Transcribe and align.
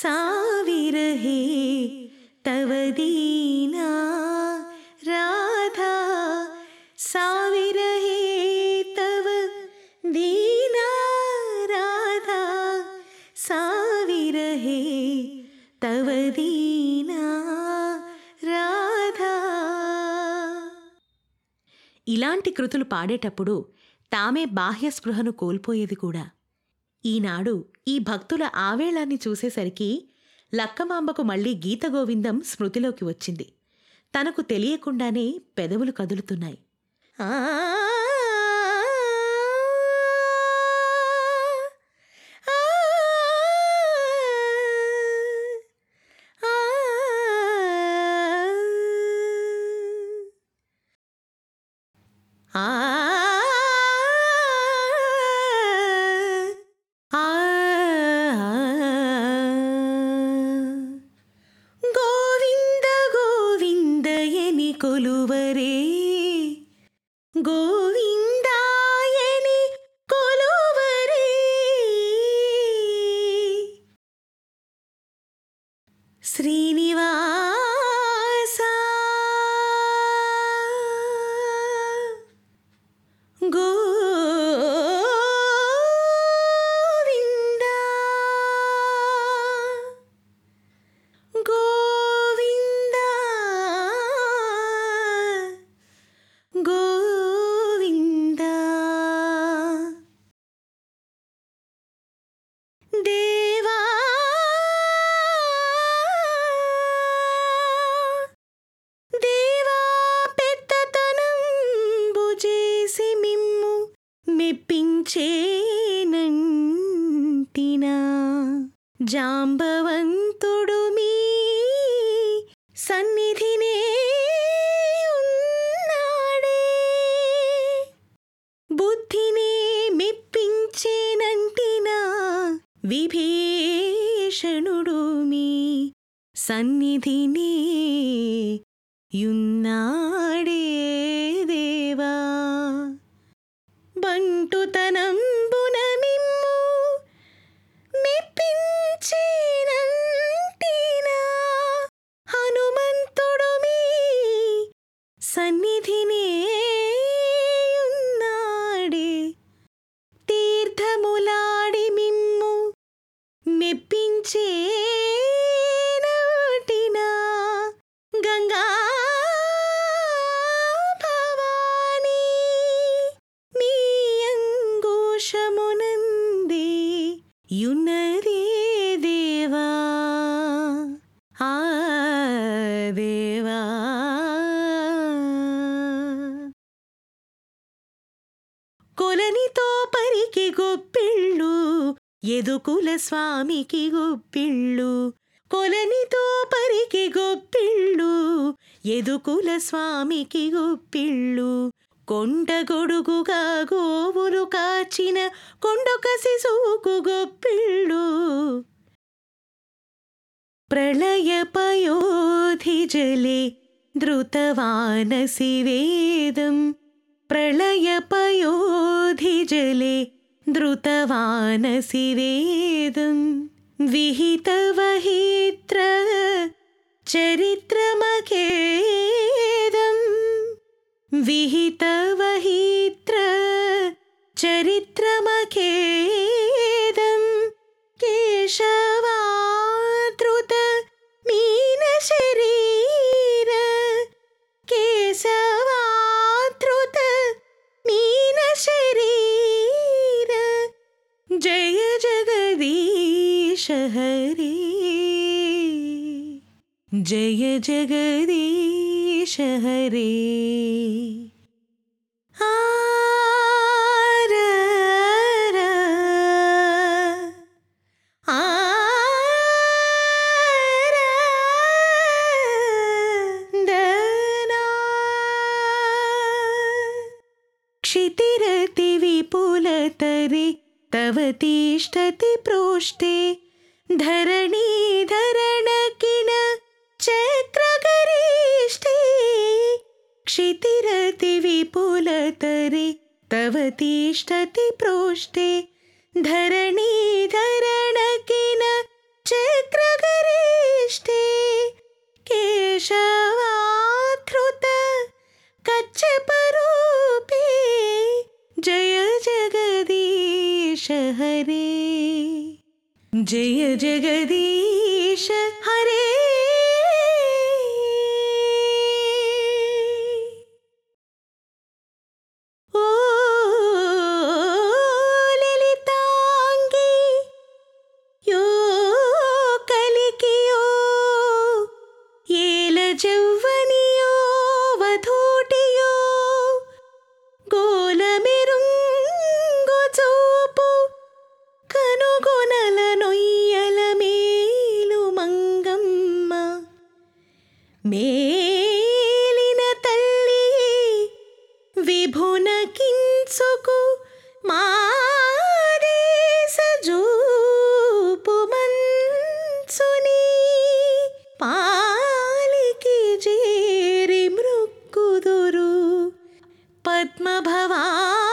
సావిరహే 0.00 1.38
ತವದೀನಾ 2.44 3.86
ರಾಧಾ 5.06 5.92
సావిరహే 6.98 8.20
తవ 8.98 9.26
ದೀನಾ 10.04 10.86
ರಾಧಾ 11.70 12.40
సావిరహే 13.36 14.80
ತವದೀನಾ 15.82 17.22
రాధా 18.44 19.34
ఇలాంటి 22.06 22.50
కృతులు 22.50 22.84
పాడేటప్పుడు 22.84 23.54
తామే 24.12 24.44
బాహ్య 24.44 24.90
స్పృహను 24.90 25.32
కోల్పోయేది 25.32 25.94
కూడా 25.94 26.24
ఈనాడు 27.04 27.54
ఈ 27.88 27.98
భక్తుల 27.98 28.44
ఆవేళాన్ని 28.54 29.18
చూసేసరికి 29.26 29.90
లక్కమాంబకు 30.54 31.22
మళ్ళీ 31.22 31.54
గీతగోవిందం 31.56 32.40
స్మృతిలోకి 32.40 33.04
వచ్చింది 33.04 33.46
తనకు 34.14 34.40
తెలియకుండానే 34.42 35.26
పెదవులు 35.58 35.92
కదులుతున్నాయి 35.92 36.58
ఆ 52.52 52.97
జాంబవంతుడు 119.08 120.94
మీ 120.94 121.12
సన్నిధినే 122.76 123.76
ఉన్నాడే. 125.18 126.64
బుద్ధిని 128.72 129.92
మెప్పించేనంటినా 129.92 131.98
విభీషణుడు 132.84 135.22
మీ 135.22 135.92
సన్నిధినే 136.36 137.54
యున్నాడే 139.14 140.62
దేవా. 141.44 142.14
బంటుతనం 143.96 145.37
గొప్పిళ్ళు 190.60 191.96
ఎదుకుల 192.24 192.96
స్వామికి 192.96 193.90
గొప్పిళ్ళు 193.90 195.12
కొలనితో 195.50 196.44
పరికి 196.46 197.18
గొప్పిళ్ళు 197.18 198.54
ఎదుకుల 198.84 199.58
స్వామికి 199.58 200.52
గొప్పిళ్ళు. 200.52 201.72
కొండ 202.08 202.46
గొడుగుగా 202.72 203.66
గోవులు 203.74 204.44
కాచిన 204.44 205.28
కొండొక 205.62 206.02
శిశువుకు 206.20 207.10
గొప్పిళ్ళు. 207.10 208.04
ప్రళయ 210.70 211.42
పయోధి 211.42 212.86
జలే 212.86 213.52
ధృతవానసి 213.96 215.62
వేదం. 215.62 216.74
ప్రళయ 217.30 217.98
పయోధి 217.98 219.44
జలే 219.44 220.17
द्रुतवानसि 220.52 222.04
वेदं 222.18 223.18
विहितवहित्र 223.92 225.78
चरित्रमखेदं 227.06 228.38
विहितवहि 231.12 232.67
शहरी। 253.68 254.58
जय 256.94 257.58
जगदीश 257.58 259.40
हरे। 259.40 260.08
आर 262.42 264.28
क्षितिरति 277.82 278.98
विपुलतरि 278.98 280.58
तव 280.92 281.30
तिष्ठति 281.30 282.36
प्रोष्ठे। 282.44 283.47
धरणीधरणकिन 283.90 286.28
चक्रगरिष्ठे 287.00 288.96
क्षितिरतिविपुलतरे 290.26 292.88
तव 293.32 293.54
तिष्ठति 293.78 294.66
प्रोष्ठे 294.78 295.50
धरणीधरणकिन 296.16 296.82
चक्रगरिष्ठे 299.26 301.22
केशवाधृत 302.26 304.64
कच्छपरूपे 305.68 307.42
जय 308.64 308.96
जगदीश 309.28 310.84
हरे। 310.90 311.64
जय 313.26 313.76
जगदीश 313.76 315.28
हरे 315.66 316.27
ഭവാ 367.48 368.27